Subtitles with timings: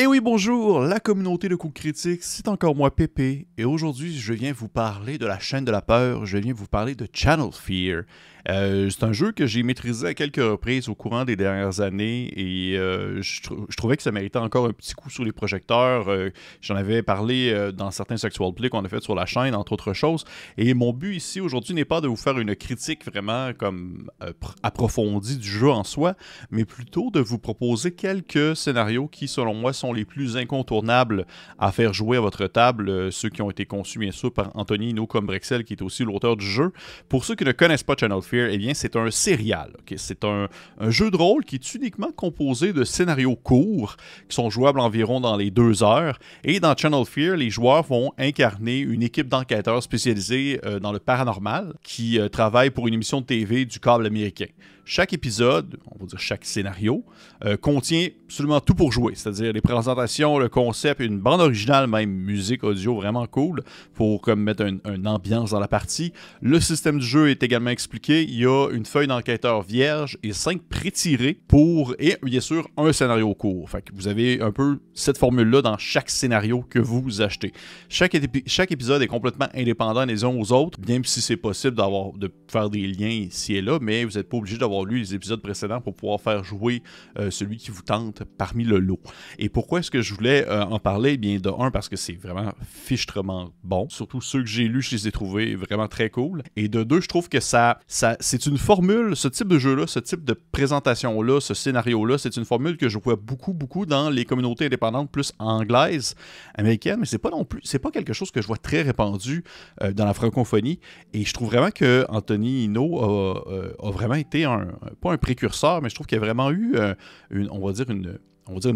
[0.00, 4.32] Et oui, bonjour, la communauté de coups critiques, c'est encore moi Pépé, et aujourd'hui je
[4.32, 7.50] viens vous parler de la chaîne de la peur, je viens vous parler de Channel
[7.52, 8.04] Fear.
[8.48, 12.32] Euh, c'est un jeu que j'ai maîtrisé à quelques reprises au courant des dernières années
[12.36, 16.08] et euh, je, trouvais que ça méritait encore un petit coup sur les projecteurs.
[16.08, 16.30] Euh,
[16.60, 19.92] j'en avais parlé dans certains Sexual Play qu'on a fait sur la chaîne, entre autres
[19.92, 20.24] choses.
[20.56, 24.10] Et mon but ici aujourd'hui n'est pas de vous faire une critique vraiment comme
[24.62, 26.14] approfondie du jeu en soi,
[26.50, 31.26] mais plutôt de vous proposer quelques scénarios qui, selon moi, sont les plus incontournables
[31.58, 34.94] à faire jouer à votre table, ceux qui ont été conçus bien sûr par Anthony
[34.94, 36.72] No comme Brexel, qui est aussi l'auteur du jeu.
[37.08, 39.72] Pour ceux qui ne connaissent pas Channel eh bien, c'est un serial.
[39.96, 40.48] C'est un,
[40.88, 43.96] jeu de rôle qui est uniquement composé de scénarios courts
[44.28, 46.18] qui sont jouables environ dans les deux heures.
[46.44, 50.98] Et dans Channel Fear, les joueurs vont incarner une équipe d'enquêteurs spécialisés euh, dans le
[50.98, 54.46] paranormal qui euh, travaille pour une émission de TV du câble américain.
[54.84, 57.04] Chaque épisode, on va dire chaque scénario,
[57.44, 62.10] euh, contient absolument tout pour jouer, c'est-à-dire les présentations, le concept, une bande originale, même
[62.10, 63.62] musique audio vraiment cool
[63.94, 66.12] pour comme mettre une ambiance dans la partie.
[66.40, 68.22] Le système du jeu est également expliqué.
[68.22, 72.92] Il y a une feuille d'enquêteur vierge et cinq prétirés pour, et bien sûr, un
[72.92, 73.68] scénario court.
[73.68, 77.52] Fait que vous avez un peu cette formule-là dans chaque scénario que vous achetez.
[77.88, 82.30] Chaque, épisode est complètement indépendant les uns aux autres, bien si c'est possible d'avoir de
[82.48, 85.40] faire des liens ici et là, mais vous n'êtes pas obligé d'avoir lu les épisodes
[85.40, 86.82] précédents pour pouvoir faire jouer
[87.18, 89.00] euh, celui qui vous tente parmi le lot.
[89.38, 91.12] Et pourquoi est-ce que je voulais euh, en parler?
[91.12, 93.88] Eh bien, de un, parce que c'est vraiment fichtrement bon.
[93.88, 96.42] Surtout ceux que j'ai lus, je les ai trouvés vraiment très cool.
[96.56, 99.86] Et de deux, je trouve que ça, ça c'est une formule, ce type de jeu-là,
[99.86, 104.10] ce type de présentation-là, ce scénario-là, c'est une formule que je vois beaucoup, beaucoup dans
[104.10, 106.14] les communautés indépendantes plus anglaises,
[106.54, 109.44] américaines, mais c'est pas non plus, c'est pas quelque chose que je vois très répandu
[109.82, 110.78] euh, dans la francophonie.
[111.12, 114.59] Et je trouve vraiment que Anthony Hino a vraiment été un,
[115.00, 116.94] pas un précurseur, mais je trouve qu'il y a vraiment eu, euh,
[117.30, 118.18] une, on va dire, une,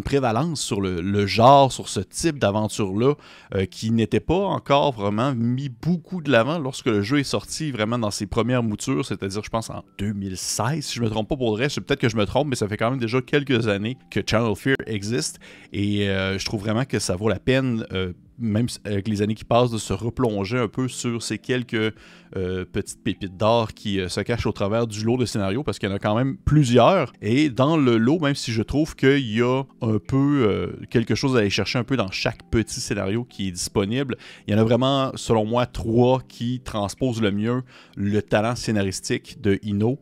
[0.04, 3.14] prévalence sur le, genre, sur ce type d'aventure-là,
[3.54, 7.72] euh, qui n'était pas encore vraiment mis beaucoup de l'avant lorsque le jeu est sorti
[7.72, 11.36] vraiment dans ses premières moutures, c'est-à-dire, je pense, en 2016, si je me trompe pas
[11.36, 13.66] pour le reste, peut-être que je me trompe, mais ça fait quand même déjà quelques
[13.66, 15.40] années que Channel Fear existe,
[15.72, 17.84] et euh, je trouve vraiment que ça vaut la peine
[18.38, 21.94] même avec les années qui passent, de se replonger un peu sur ces quelques
[22.36, 25.78] euh, petites pépites d'or qui euh, se cachent au travers du lot de scénarios, parce
[25.78, 27.12] qu'il y en a quand même plusieurs.
[27.22, 31.14] Et dans le lot, même si je trouve qu'il y a un peu euh, quelque
[31.14, 34.56] chose à aller chercher un peu dans chaque petit scénario qui est disponible, il y
[34.56, 37.62] en a vraiment, selon moi, trois qui transposent le mieux
[37.96, 39.98] le talent scénaristique de Ino.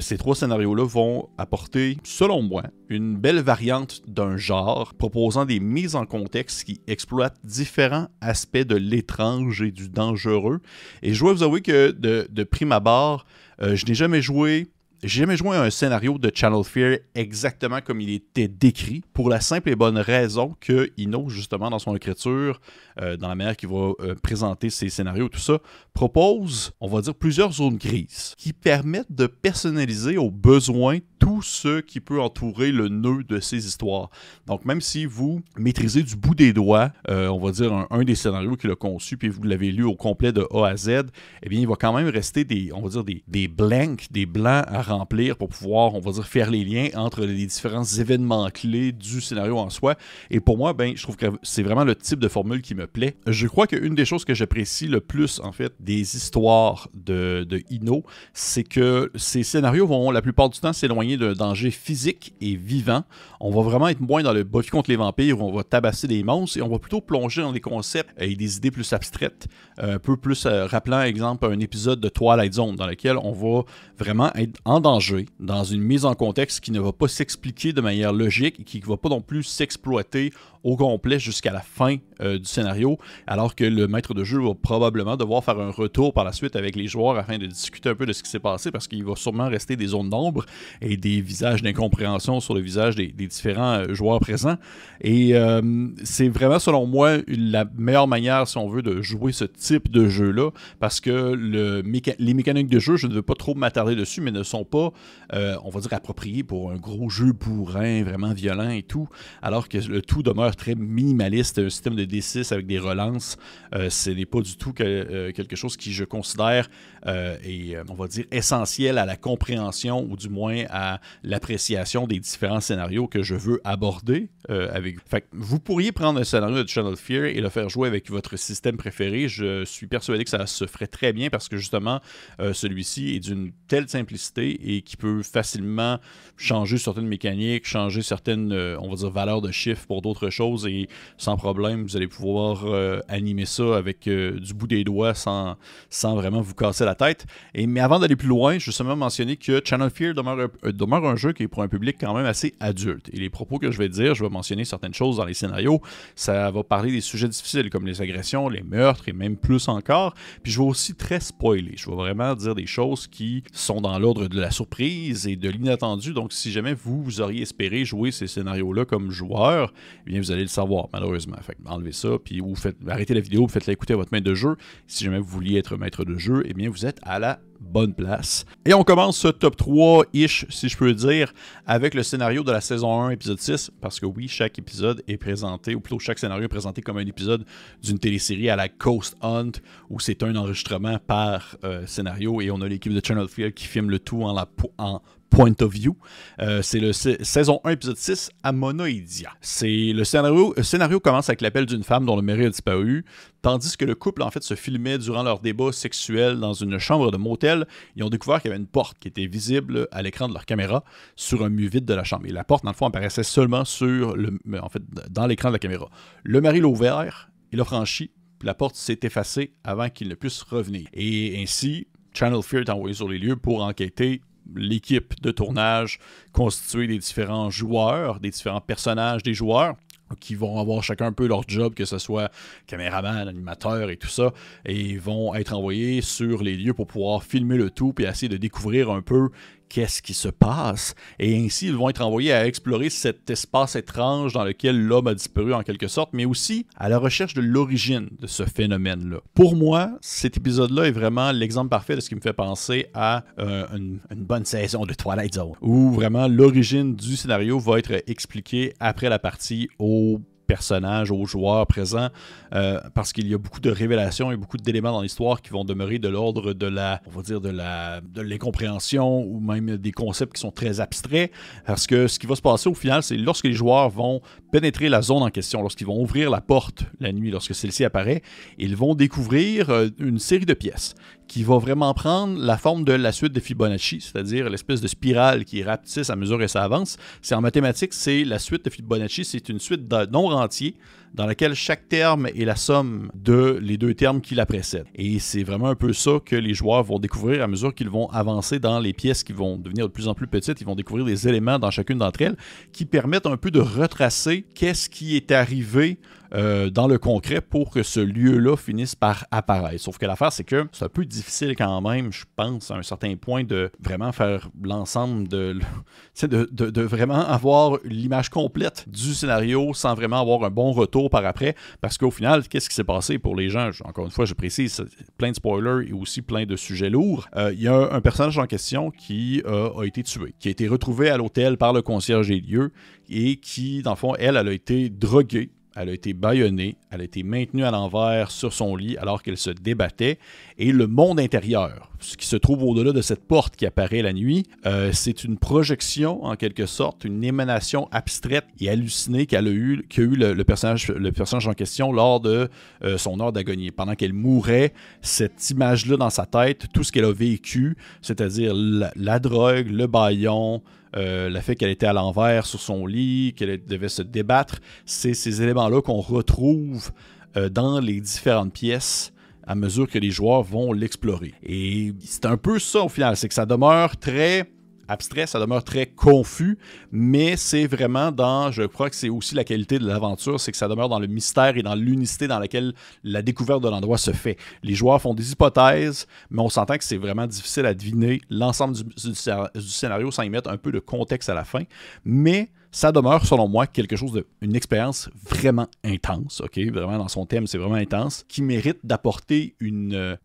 [0.00, 5.96] ces trois scénarios-là vont apporter, selon moi, une belle variante d'un genre, proposant des mises
[5.96, 7.73] en contexte qui exploitent différents
[8.20, 10.60] aspects de l'étrange et du dangereux.
[11.02, 13.26] Et je dois vous avouer que de, prime abord,
[13.62, 14.68] euh, je n'ai jamais joué
[15.04, 19.38] j'ai jamais joué un scénario de Channel Fear exactement comme il était décrit, pour la
[19.38, 22.58] simple et bonne raison que Ino, justement, dans son écriture,
[23.02, 25.58] euh, dans la manière qu'il va euh, présenter ses scénarios, tout ça,
[25.92, 31.80] propose, on va dire, plusieurs zones grises qui permettent de personnaliser aux besoins tout ce
[31.80, 34.10] qui peut entourer le nœud de ces histoires.
[34.46, 38.14] Donc, même si vous maîtrisez du bout des doigts, euh, on va dire, un, des
[38.14, 41.04] scénarios qu'il a conçu, puis vous l'avez lu au complet de A à Z,
[41.42, 44.26] eh bien, il va quand même rester des, on va dire, des, des blanks, des
[44.26, 48.50] blancs à remplir pour pouvoir, on va dire, faire les liens entre les différents événements
[48.50, 49.94] clés du scénario en soi.
[50.30, 52.86] Et pour moi, ben, je trouve que c'est vraiment le type de formule qui me
[52.86, 53.16] plaît.
[53.26, 57.62] Je crois qu'une des choses que j'apprécie le plus, en fait, des histoires de, de
[57.70, 58.04] Ino,
[58.34, 63.04] c'est que ces scénarios vont la plupart du temps s'éloigner d'un danger physique et vivant.
[63.40, 66.06] On va vraiment être moins dans le Buffy contre les vampires où on va tabasser
[66.06, 69.48] des monstres et on va plutôt plonger dans des concepts et des idées plus abstraites,
[69.78, 73.64] un peu plus euh, rappelant, exemple, un épisode de Twilight Zone dans lequel on va
[73.98, 77.80] vraiment être en danger, dans une mise en contexte qui ne va pas s'expliquer de
[77.80, 80.32] manière logique et qui ne va pas non plus s'exploiter
[80.64, 84.54] au complet jusqu'à la fin euh, du scénario, alors que le maître de jeu va
[84.54, 87.94] probablement devoir faire un retour par la suite avec les joueurs afin de discuter un
[87.94, 90.46] peu de ce qui s'est passé, parce qu'il va sûrement rester des zones d'ombre
[90.80, 94.56] et des visages d'incompréhension sur le visage des, différents euh, joueurs présents.
[95.00, 99.44] Et euh, c'est vraiment, selon moi, la meilleure manière, si on veut, de jouer ce
[99.44, 101.82] type de jeu-là, parce que le
[102.18, 104.92] les mécaniques de jeu, je ne veux pas trop m'attarder dessus, mais ne sont pas,
[105.32, 109.08] on va dire, appropriées pour un gros jeu bourrin, vraiment violent et tout,
[109.42, 113.36] alors que le tout demeure très minimaliste, un système de D6 avec des relances.
[113.74, 116.68] Euh, ce n'est pas du tout euh, quelque chose qui, je considère,
[117.06, 122.18] euh, est, on va dire, essentiel à la compréhension ou du moins à, l'appréciation des
[122.18, 126.68] différents scénarios que je veux aborder euh, avec Fait vous pourriez prendre un scénario de
[126.68, 129.28] Channel Fear et le faire jouer avec votre système préféré.
[129.28, 132.00] Je suis persuadé que ça se ferait très bien parce que justement,
[132.40, 135.98] euh, celui-ci est d'une telle simplicité et qui peut facilement
[136.36, 140.66] changer certaines mécaniques, changer certaines, euh, on va dire, valeurs de chiffres pour d'autres choses
[140.66, 142.64] et sans problème, vous allez pouvoir
[143.08, 145.56] animer ça avec du bout des doigts sans,
[145.88, 147.26] sans vraiment vous casser la tête.
[147.54, 151.04] Et, mais avant d'aller plus loin, je veux seulement mentionner que Channel Fear demeure, demeure
[151.06, 153.08] un jeu qui est pour un public quand même assez adulte.
[153.12, 155.80] Et les propos que je vais dire, je vais mentionner certaines choses dans les scénarios.
[156.14, 160.14] Ça va parler des sujets difficiles comme les agressions, les meurtres et même plus encore.
[160.42, 161.74] Puis je vais aussi très spoiler.
[161.76, 165.48] Je vais vraiment dire des choses qui sont dans l'ordre de la surprise et de
[165.48, 166.12] l'inattendu.
[166.12, 169.72] Donc si jamais vous, vous auriez espéré jouer ces scénarios-là comme joueur,
[170.06, 171.36] eh bien vous allez le savoir malheureusement.
[171.42, 172.42] Fait enlevez ça, puis
[172.88, 174.56] arrêtez la vidéo, faites-la écouter à votre maître de jeu.
[174.86, 178.44] Si jamais vous vouliez être maître de jeu, eh bien vous à la bonne place.
[178.66, 181.32] Et on commence ce top 3-ish, si je peux dire,
[181.66, 185.16] avec le scénario de la saison 1, épisode 6, parce que oui, chaque épisode est
[185.16, 187.44] présenté, ou plutôt chaque scénario est présenté comme un épisode
[187.82, 189.52] d'une télésérie à la Coast Hunt,
[189.90, 193.66] où c'est un enregistrement par euh, scénario, et on a l'équipe de Channel Field qui
[193.66, 194.46] filme le tout en, la,
[194.78, 195.00] en
[195.34, 195.96] point of view.
[196.40, 199.30] Euh, c'est le saison 1, épisode 6, Amonoidia.
[199.40, 203.04] C'est le scénario, le scénario commence avec l'appel d'une femme dont le mari a disparu,
[203.42, 207.10] tandis que le couple en fait se filmait durant leur débat sexuel dans une chambre
[207.10, 207.66] de motel.
[207.96, 210.46] Ils ont découvert qu'il y avait une porte qui était visible à l'écran de leur
[210.46, 210.84] caméra
[211.16, 212.26] sur un mur vide de la chambre.
[212.26, 215.54] Et la porte, dans le fond, apparaissait seulement sur le, en fait, dans l'écran de
[215.54, 215.90] la caméra.
[216.22, 220.14] Le mari l'a ouvert, il a franchi, puis la porte s'est effacée avant qu'il ne
[220.14, 220.86] puisse revenir.
[220.92, 224.22] Et ainsi, Channel Fear est envoyé sur les lieux pour enquêter
[224.54, 225.98] l'équipe de tournage
[226.32, 229.76] constituée des différents joueurs, des différents personnages des joueurs
[230.20, 232.30] qui vont avoir chacun un peu leur job, que ce soit
[232.66, 234.32] caméraman, animateur et tout ça,
[234.64, 238.36] et vont être envoyés sur les lieux pour pouvoir filmer le tout et essayer de
[238.36, 239.30] découvrir un peu
[239.68, 240.94] qu'est-ce qui se passe.
[241.18, 245.14] Et ainsi, ils vont être envoyés à explorer cet espace étrange dans lequel l'homme a
[245.14, 249.18] disparu en quelque sorte, mais aussi à la recherche de l'origine de ce phénomène-là.
[249.34, 253.24] Pour moi, cet épisode-là est vraiment l'exemple parfait de ce qui me fait penser à
[253.38, 258.74] euh, une, bonne saison de Twilight Zone, où vraiment l'origine du scénario va être expliquée
[258.80, 262.08] après la partie au personnages, aux joueurs présents,
[262.54, 265.64] euh, parce qu'il y a beaucoup de révélations et beaucoup d'éléments dans l'histoire qui vont
[265.64, 269.92] demeurer de l'ordre de la, on va dire, de la, de l'incompréhension ou même des
[269.92, 271.30] concepts qui sont très abstraits.
[271.66, 274.20] Parce que ce qui va se passer au final, c'est lorsque les joueurs vont
[274.52, 278.22] pénétrer la zone en question, lorsqu'ils vont ouvrir la porte la nuit, lorsque celle-ci apparaît,
[278.58, 280.94] ils vont découvrir euh, une série de pièces
[281.28, 285.44] qui va vraiment prendre la forme de la suite de Fibonacci, c'est-à-dire l'espèce de spirale
[285.44, 286.96] qui rapetisse à mesure que ça avance.
[287.22, 290.76] C'est en mathématiques, c'est la suite de Fibonacci, c'est une suite de nombres entiers
[291.14, 294.86] dans laquelle chaque terme est la somme de les deux termes qui la précèdent.
[294.96, 298.10] Et c'est vraiment un peu ça que les joueurs vont découvrir à mesure qu'ils vont
[298.10, 300.60] avancer dans les pièces qui vont devenir de plus en plus petites.
[300.60, 302.36] Ils vont découvrir des éléments dans chacune d'entre elles
[302.72, 305.98] qui permettent un peu de retracer qu'est-ce qui est arrivé
[306.34, 309.80] euh, dans le concret pour que ce lieu-là finisse par apparaître.
[309.80, 312.82] Sauf que l'affaire, c'est que c'est un peu difficile quand même, je pense, à un
[312.82, 315.60] certain point, de vraiment faire l'ensemble de,
[316.22, 321.03] de, de, de, vraiment avoir l'image complète du scénario sans vraiment avoir un bon retour
[321.08, 321.54] par après.
[321.80, 323.70] Parce qu'au final, qu'est-ce qui s'est passé pour les gens?
[323.84, 324.84] Encore une fois, je précise,
[325.18, 327.28] plein de spoilers et aussi plein de sujets lourds.
[327.36, 330.50] Euh, il y a un, personnage en question qui euh, a été tué, qui a
[330.50, 332.72] été retrouvé à l'hôtel par le concierge des lieux
[333.08, 337.00] et qui, dans le fond, elle, elle a été droguée elle a été bâillonnée, elle
[337.00, 340.18] a été maintenue à l'envers sur son lit alors qu'elle se débattait.
[340.58, 344.12] Et le monde intérieur, ce qui se trouve au-delà de cette porte qui apparaît la
[344.12, 349.84] nuit, euh, c'est une projection en quelque sorte, une émanation abstraite et hallucinée qu'a eu,
[349.96, 352.48] le, personnage, en question lors de
[352.84, 353.70] euh, son heure d'agonie.
[353.70, 354.72] Pendant qu'elle mourait,
[355.02, 359.86] cette image-là dans sa tête, tout ce qu'elle a vécu, c'est-à-dire la, la drogue, le
[359.86, 360.62] baillon,
[360.96, 365.14] euh, le fait qu'elle était à l'envers sur son lit, qu'elle devait se débattre, c'est
[365.14, 366.90] ces éléments-là qu'on retrouve
[367.36, 369.12] euh, dans les différentes pièces
[369.46, 371.34] à mesure que les joueurs vont l'explorer.
[371.42, 374.50] Et c'est un peu ça au final, c'est que ça demeure très
[374.88, 376.58] abstrait, ça demeure très confus,
[376.92, 380.58] mais c'est vraiment dans, je crois que c'est aussi la qualité de l'aventure, c'est que
[380.58, 384.12] ça demeure dans le mystère et dans l'unicité dans laquelle la découverte de l'endroit se
[384.12, 384.36] fait.
[384.62, 388.74] Les joueurs font des hypothèses, mais on s'entend que c'est vraiment difficile à deviner l'ensemble
[388.74, 389.14] du,
[389.60, 391.62] scénario sans y mettre un peu de contexte à la fin,
[392.04, 396.58] mais ça demeure, selon moi, quelque chose de, une expérience vraiment intense, ok?
[396.72, 399.54] Vraiment, dans son thème, c'est vraiment intense, qui mérite d'apporter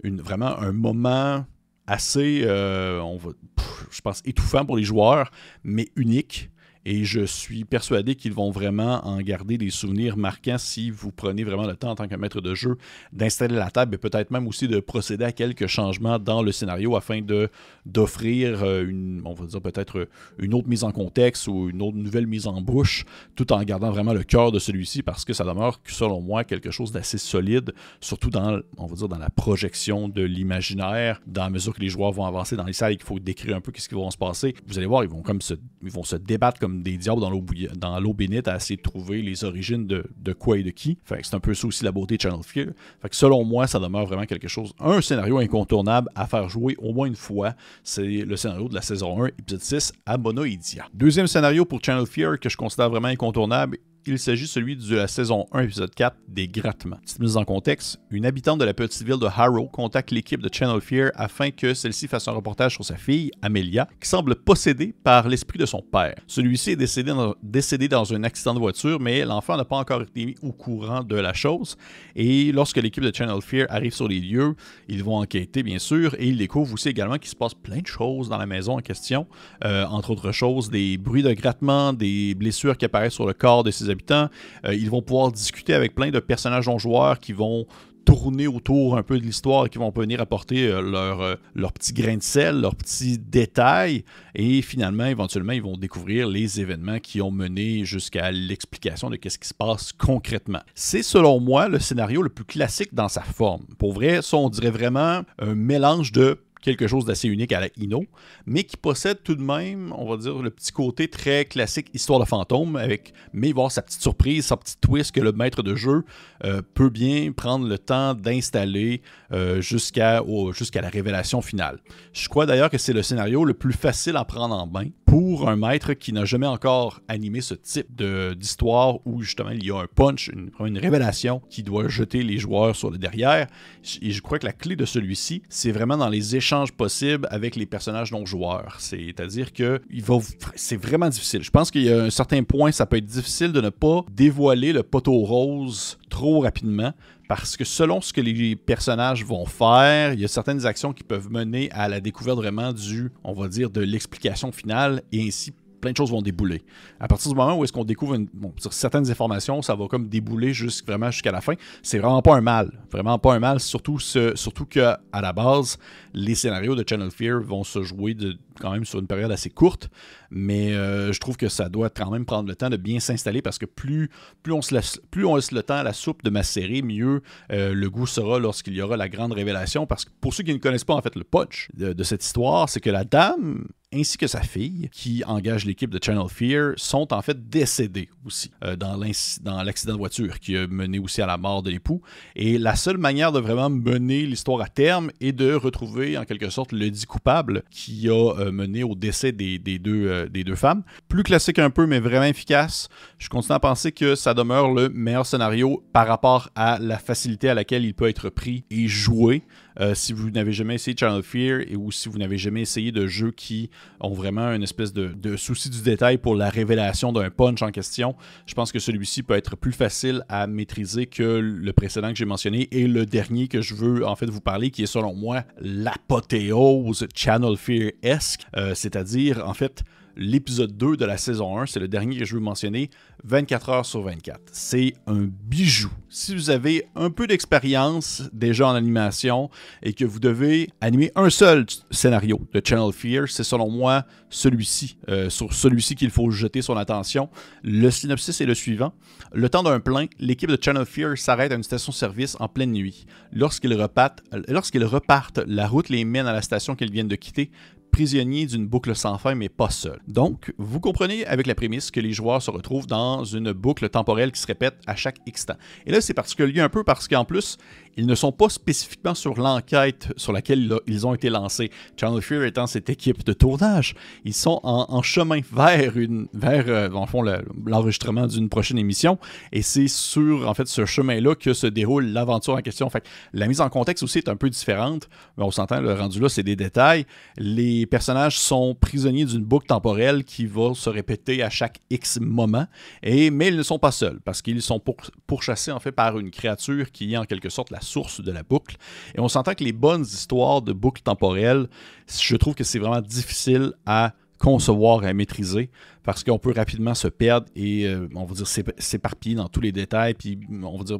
[0.03, 1.45] vraiment un moment
[1.89, 3.31] assez, euh, on va,
[3.89, 5.31] je pense, étouffant pour les joueurs,
[5.63, 6.49] mais unique
[6.85, 11.43] Et je suis persuadé qu'ils vont vraiment en garder des souvenirs marquants si vous prenez
[11.43, 12.77] vraiment le temps en tant que maître de jeu
[13.11, 16.95] d'installer la table et peut-être même aussi de procéder à quelques changements dans le scénario
[16.95, 17.21] afin
[17.85, 20.07] d'offrir euh, une, on va dire peut-être
[20.37, 23.05] une autre mise en contexte ou une autre nouvelle mise en bouche,
[23.35, 26.71] tout en gardant vraiment le cœur de celui-ci parce que ça demeure, selon moi, quelque
[26.71, 31.49] chose d'assez solide, surtout dans, on va dire, dans la projection de l'imaginaire, dans la
[31.49, 33.71] mesure que les joueurs vont avancer dans les salles et qu'il faut décrire un peu
[33.75, 34.55] ce qui va se passer.
[34.67, 37.29] Vous allez voir, ils vont comme se, ils vont se débattre comme des diables dans
[37.99, 40.97] l'eau, bénite à essayer de trouver les origines de, quoi et de qui.
[41.03, 42.67] Fait c'est un peu ça aussi la beauté de Channel Fear.
[43.01, 46.75] Fait que selon moi, ça demeure vraiment quelque chose, un scénario incontournable à faire jouer
[46.79, 47.53] au moins une fois.
[47.83, 50.85] C'est le scénario de la saison 1, épisode 6, Abonoidia.
[50.93, 53.77] Deuxième scénario pour Channel Fear que je considère vraiment incontournable
[54.09, 56.97] il s'agit celui de la saison 1, épisode 4, des grattements.
[56.97, 60.49] Petite mise en contexte, une habitante de la petite ville de Harrow contacte l'équipe de
[60.51, 64.95] Channel Fear afin que celle-ci fasse un reportage sur sa fille, Amelia, qui semble possédée
[65.03, 66.15] par l'esprit de son père.
[66.25, 70.35] Celui-ci est décédé dans, un accident de voiture, mais l'enfant n'a pas encore été mis
[70.41, 71.77] au courant de la chose.
[72.15, 74.55] Et lorsque l'équipe de Channel Fear arrive sur les lieux,
[74.87, 77.87] ils vont enquêter, bien sûr, et ils découvrent aussi également qu'il se passe plein de
[77.87, 79.27] choses dans la maison en question.
[79.63, 83.63] Euh, entre autres choses, des bruits de grattement, des blessures qui apparaissent sur le corps
[83.63, 83.98] de ses habitants.
[84.11, 84.27] Euh,
[84.73, 87.67] ils vont pouvoir discuter avec plein de personnages non joueurs qui vont
[88.05, 91.71] tourner autour un peu de l'histoire et qui vont venir apporter euh, leur, euh, leur
[91.71, 94.03] petit grain de sel, leurs petits détails.
[94.33, 99.37] Et finalement, éventuellement, ils vont découvrir les événements qui ont mené jusqu'à l'explication de ce
[99.37, 100.61] qui se passe concrètement.
[100.73, 103.65] C'est selon moi le scénario le plus classique dans sa forme.
[103.77, 107.69] Pour vrai, ça, on dirait vraiment un mélange de quelque chose d'assez unique à la
[107.77, 108.05] Ino,
[108.45, 112.19] mais qui possède tout de même, on va dire, le petit côté très classique histoire
[112.19, 115.75] de fantôme, avec, mais voir sa petite surprise, sa petite twist que le maître de
[115.75, 116.03] jeu
[116.43, 119.01] euh, peut bien prendre le temps d'installer
[119.31, 121.79] euh, jusqu'à jusqu'à la révélation finale.
[122.13, 125.49] Je crois d'ailleurs que c'est le scénario le plus facile à prendre en main pour
[125.49, 128.01] un maître qui n'a jamais encore animé ce type
[128.37, 132.37] d'histoire où justement il y a un punch, une, une révélation qui doit jeter les
[132.37, 133.47] joueurs sur le derrière.
[134.01, 137.55] Et je crois que la clé de celui-ci, c'est vraiment dans les échanges possible avec
[137.55, 138.75] les personnages non joueurs.
[138.79, 139.81] C'est-à-dire que
[140.55, 141.43] c'est vraiment difficile.
[141.43, 144.03] Je pense qu'il y a un certain point, ça peut être difficile de ne pas
[144.11, 146.93] dévoiler le poteau rose trop rapidement
[147.27, 151.03] parce que selon ce que les personnages vont faire, il y a certaines actions qui
[151.03, 155.53] peuvent mener à la découverte vraiment du, on va dire, de l'explication finale et ainsi
[155.79, 156.61] plein de choses vont débouler.
[156.99, 158.17] À partir du moment où est-ce qu'on découvre
[158.57, 161.53] sur certaines informations, ça va comme débouler jusqu'à la fin.
[161.81, 162.71] C'est vraiment pas un mal.
[162.91, 165.77] Vraiment pas un mal, surtout, ce, surtout qu'à la base,
[166.13, 168.15] les scénarios de Channel Fear vont se jouer
[168.59, 169.89] quand même sur une période assez courte.
[170.31, 173.41] Mais euh, je trouve que ça doit quand même prendre le temps de bien s'installer
[173.41, 174.09] parce que plus,
[174.43, 177.21] plus, on se laisse, plus on laisse le temps à la soupe de macérer, mieux
[177.51, 179.85] euh, le goût sera lorsqu'il y aura la grande révélation.
[179.85, 182.69] Parce que pour ceux qui ne connaissent pas en fait le punch de, cette histoire,
[182.69, 187.11] c'est que la dame ainsi que sa fille, qui engage l'équipe de Channel Fear, sont
[187.11, 191.37] en fait décédés aussi euh, dans l'accident de voiture qui a mené aussi à la
[191.37, 192.01] mort de l'époux.
[192.35, 196.49] Et la seule manière de vraiment mener l'histoire à terme est de retrouver en quelque
[196.49, 200.55] sorte le dit coupable qui a euh, mené au décès des, deux, euh, des deux
[200.55, 200.83] femmes.
[201.07, 202.89] Plus classique un peu, mais vraiment efficace.
[203.17, 207.49] Je continue à penser que ça demeure le meilleur scénario par rapport à la facilité
[207.49, 209.43] à laquelle il peut être pris et joué.
[209.79, 212.91] Euh, si vous n'avez jamais essayé Channel Fear et ou si vous n'avez jamais essayé
[212.91, 217.29] de jeux qui ont vraiment une espèce de, souci du détail pour la révélation d'un
[217.29, 221.73] punch en question, je pense que celui-ci peut être plus facile à maîtriser que le
[221.73, 224.83] précédent que j'ai mentionné et le dernier que je veux en fait vous parler, qui
[224.83, 229.83] est selon moi l'apothéose Channel Fear-esque, euh, c'est-à-dire en fait
[230.19, 232.89] l'épisode 2 de la saison 1, c'est le dernier que je veux mentionner,
[233.23, 234.39] 24 heures sur 24.
[234.51, 235.91] C'est un bijou.
[236.09, 239.49] Si vous avez un peu d'expérience déjà en animation
[239.83, 244.97] et que vous devez animer un seul scénario de Channel Fear, c'est selon moi celui-ci.
[245.09, 247.29] Euh, sur celui-ci qu'il faut jeter son attention.
[247.63, 248.93] Le synopsis est le suivant.
[249.33, 253.05] Le temps d'un plein, l'équipe de Channel Fear s'arrête à une station-service en pleine nuit.
[253.31, 257.51] Lorsqu'ils repartent, lorsqu'ils repartent, la route les mène à la station qu'ils viennent de quitter,
[257.91, 259.99] prisonnier d'une boucle sans fin, mais pas seul.
[260.07, 264.31] Donc, vous comprenez avec la prémisse que les joueurs se retrouvent dans une boucle temporelle
[264.31, 265.55] qui se répète à chaque instant.
[265.85, 267.57] Et là, c'est particulier un peu parce qu'en plus,
[267.97, 271.69] ils ne sont pas spécifiquement sur l'enquête sur laquelle ils ont été lancés.
[271.97, 277.05] Channel Fear étant cette équipe de tournage, ils sont en, chemin vers, une, vers euh,
[277.05, 277.23] fond,
[277.65, 279.17] l'enregistrement d'une prochaine émission.
[279.51, 282.89] Et c'est sur en fait, ce chemin-là que se déroule l'aventure en question.
[282.89, 286.19] Fait la mise en contexte aussi est un peu différente, mais on s'entend, le rendu
[286.19, 287.05] là, c'est des détails.
[287.37, 292.65] Les personnages sont prisonniers d'une boucle temporelle qui va se répéter à chaque X moment.
[293.03, 294.81] Et, mais ils ne sont pas seuls, parce qu'ils sont
[295.27, 298.43] pourchassés en fait par une créature qui est en quelque sorte la source de la
[298.43, 298.77] boucle.
[299.15, 301.67] Et on s'entend que les bonnes histoires de boucles temporelles,
[302.07, 305.69] je trouve que c'est vraiment difficile à concevoir et à maîtriser
[306.09, 309.71] parce qu'on peut rapidement se perdre et euh, on va dire s'éparpiller dans tous les
[309.71, 310.97] détails puis on va dire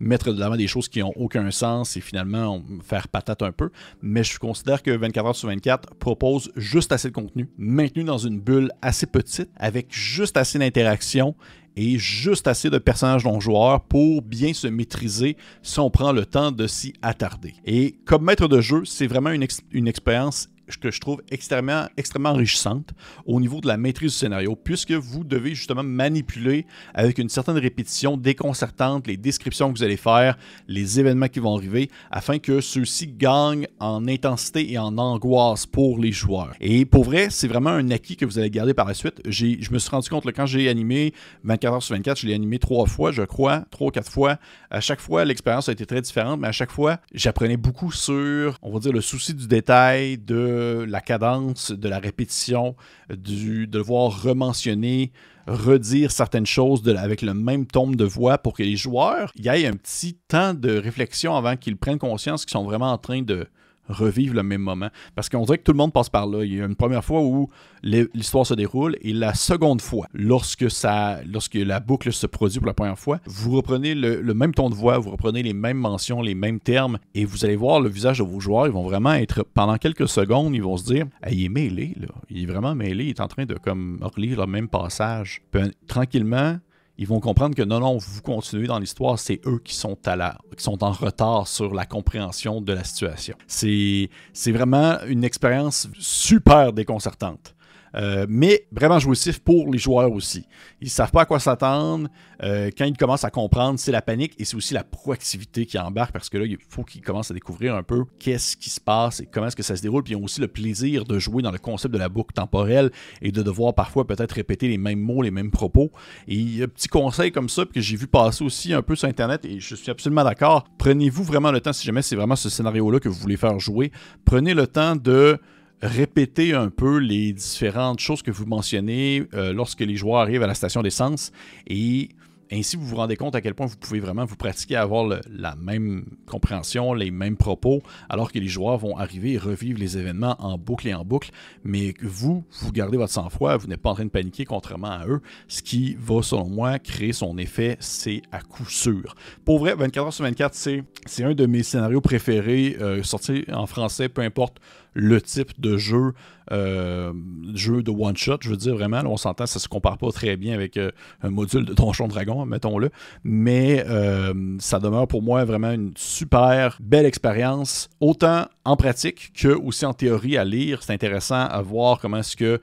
[0.00, 3.68] mettre de l'avant des choses qui n'ont aucun sens et finalement faire patate un peu.
[4.00, 8.16] Mais je considère que 24 heures sur 24 propose juste assez de contenu maintenu dans
[8.16, 11.34] une bulle assez petite avec juste assez d'interaction
[11.76, 16.24] et juste assez de personnages non joueurs pour bien se maîtriser si on prend le
[16.24, 17.52] temps de s'y attarder.
[17.66, 22.30] Et comme maître de jeu, c'est vraiment une, une expérience que je trouve extrêmement, extrêmement
[22.30, 22.90] enrichissante
[23.24, 27.58] au niveau de la maîtrise du scénario, puisque vous devez justement manipuler avec une certaine
[27.58, 32.60] répétition déconcertante les descriptions que vous allez faire, les événements qui vont arriver, afin que
[32.60, 36.54] ceux-ci gagnent en intensité et en angoisse pour les joueurs.
[36.60, 39.20] Et pour vrai, c'est vraiment un acquis que vous allez garder par la suite.
[39.26, 42.34] Je me suis rendu compte, que quand j'ai animé 24 heures sur 24, je l'ai
[42.34, 44.38] animé trois fois, je crois, trois quatre fois.
[44.70, 48.58] À chaque fois, l'expérience a été très différente, mais à chaque fois, j'apprenais beaucoup sur,
[48.62, 52.76] on va dire, le souci du détail, de la cadence, de la répétition,
[53.10, 55.12] du devoir rementionner,
[55.46, 59.66] redire certaines choses avec le même ton de voix pour que les joueurs y aient
[59.66, 63.46] un petit temps de réflexion avant qu'ils prennent conscience qu'ils sont vraiment en train de,
[63.88, 64.88] revivre le même moment.
[65.14, 66.44] Parce qu'on dirait que tout le monde passe par là.
[66.44, 67.48] Il y a une première fois où
[67.82, 72.66] l'histoire se déroule et la seconde fois, lorsque, ça, lorsque la boucle se produit pour
[72.66, 76.22] la première fois, vous reprenez le, même ton de voix, vous reprenez les mêmes mentions,
[76.22, 78.66] les mêmes termes et vous allez voir le visage de vos joueurs.
[78.66, 82.08] Ils vont vraiment être, pendant quelques secondes, ils vont se dire Il est mêlé, là.
[82.30, 83.04] Il est vraiment mêlé.
[83.04, 85.42] Il est en train de comme relire le même passage.
[85.86, 86.58] Tranquillement,
[86.98, 90.16] ils vont comprendre que non, non, vous continuez dans l'histoire, c'est eux qui sont, à
[90.16, 93.36] la, qui sont en retard sur la compréhension de la situation.
[93.46, 94.10] C'est
[94.48, 97.54] vraiment une expérience super déconcertante.
[97.94, 100.46] Euh, mais vraiment jouissif pour les joueurs aussi.
[100.80, 102.08] Ils ne savent pas à quoi s'attendre.
[102.42, 105.78] Euh, quand ils commencent à comprendre, c'est la panique et c'est aussi la proactivité qui
[105.78, 108.80] embarque parce que là, il faut qu'ils commencent à découvrir un peu qu'est-ce qui se
[108.80, 110.02] passe et comment est-ce que ça se déroule.
[110.02, 112.90] Puis ils ont aussi le plaisir de jouer dans le concept de la boucle temporelle
[113.22, 115.90] et de devoir parfois peut-être répéter les mêmes mots, les mêmes propos.
[116.26, 119.44] Et un petit conseil comme ça que j'ai vu passer aussi un peu sur Internet
[119.44, 120.64] et je suis absolument d'accord.
[120.78, 123.92] Prenez-vous vraiment le temps, si jamais c'est vraiment ce scénario-là que vous voulez faire jouer,
[124.24, 125.38] prenez le temps de
[125.82, 130.46] répéter un peu les différentes choses que vous mentionnez euh, lorsque les joueurs arrivent à
[130.46, 131.32] la station d'essence
[131.66, 132.10] et
[132.50, 135.06] ainsi, vous vous rendez compte à quel point vous pouvez vraiment vous pratiquer à avoir
[135.30, 139.98] la même compréhension, les mêmes propos, alors que les joueurs vont arriver et revivre les
[139.98, 141.30] événements en boucle et en boucle,
[141.64, 145.06] mais vous, vous gardez votre sang-froid, vous n'êtes pas en train de paniquer contrairement à
[145.06, 149.14] eux, ce qui va, selon moi, créer son effet, c'est à coup sûr.
[149.44, 153.66] Pour vrai, 24 heures sur 24, c'est un de mes scénarios préférés, euh, sorti en
[153.66, 154.58] français, peu importe
[154.94, 156.12] le type de jeu,
[156.50, 157.12] euh,
[157.54, 160.54] jeu de one-shot, je veux dire vraiment, on s'entend, ça se compare pas très bien
[160.54, 160.90] avec euh,
[161.22, 162.90] un module de Donjon Dragon, mettons-le,
[163.22, 169.48] mais euh, ça demeure pour moi vraiment une super belle expérience, autant en pratique que
[169.48, 170.82] aussi en théorie à lire.
[170.82, 172.60] C'est intéressant à voir comment est-ce que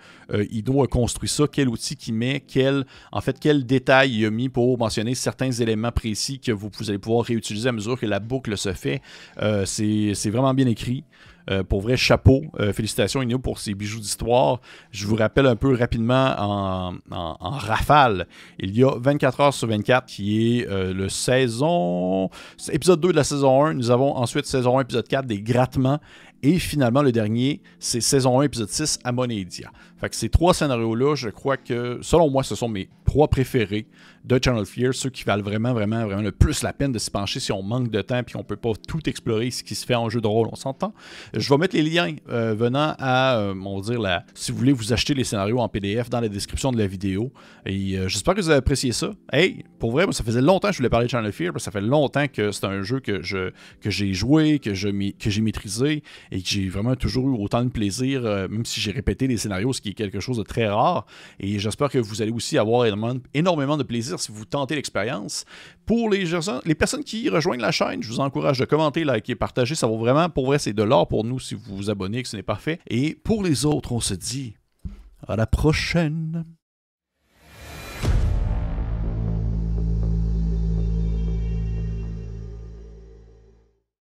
[0.52, 4.30] Ido a construit ça, quel outil qu'il met, quel, en fait, quel détail il a
[4.30, 8.20] mis pour mentionner certains éléments précis que vous allez pouvoir réutiliser à mesure que la
[8.20, 9.02] boucle se fait.
[9.66, 11.04] c'est vraiment bien écrit.
[11.50, 12.44] Euh, pour vrai, chapeau.
[12.60, 14.60] Euh, félicitations, Inyo, pour ces bijoux d'histoire.
[14.92, 16.94] Je vous rappelle un peu rapidement en,
[17.40, 18.28] rafale.
[18.60, 22.30] Il y a 24 heures sur 24 qui est euh, le saison.
[22.72, 23.74] Épisode 2 de la saison 1.
[23.76, 26.00] Nous avons ensuite saison 1, épisode 4 des grattements.
[26.46, 29.72] Et finalement, le dernier, c'est saison 1, épisode 6, Amonedia.
[30.00, 33.88] Fait que ces trois scénarios-là, je crois que, selon moi, ce sont mes trois préférés
[34.26, 37.10] de Channel Fear, ceux qui valent vraiment, vraiment, vraiment le plus la peine de se
[37.10, 39.88] pencher si on manque de temps et qu'on peut pas tout explorer ce qui se
[39.88, 40.94] fait en jeu de rôle, on s'entend.
[41.34, 44.60] Je vais mettre les liens euh, venant à, euh, on va dire, la, si vous
[44.60, 47.32] voulez vous acheter les scénarios en PDF dans la description de la vidéo.
[47.66, 49.12] Et euh, j'espère que vous avez apprécié ça.
[49.34, 51.65] Hey, pour vrai, ça faisait longtemps que je voulais parler de Channel Fear, parce que
[51.65, 55.30] ça fait longtemps que c'est un jeu que je que j'ai joué, que je que
[55.30, 59.28] j'ai maîtrisé et que j'ai vraiment toujours eu autant de plaisir, même si j'ai répété
[59.28, 61.06] les scénarios, ce qui est quelque chose de très rare.
[61.39, 65.45] Et j'espère que vous allez aussi avoir énormément, de plaisir si vous tentez l'expérience.
[65.86, 66.26] Pour les,
[66.65, 69.76] les personnes qui rejoignent la chaîne, je vous encourage de commenter, liker, partager.
[69.76, 72.30] Ça vaut vraiment, pour vrai, c'est de l'or pour nous si vous vous abonnez, que
[72.30, 72.80] ce n'est pas fait.
[72.88, 74.56] Et pour les autres, on se dit
[75.28, 76.43] à la prochaine.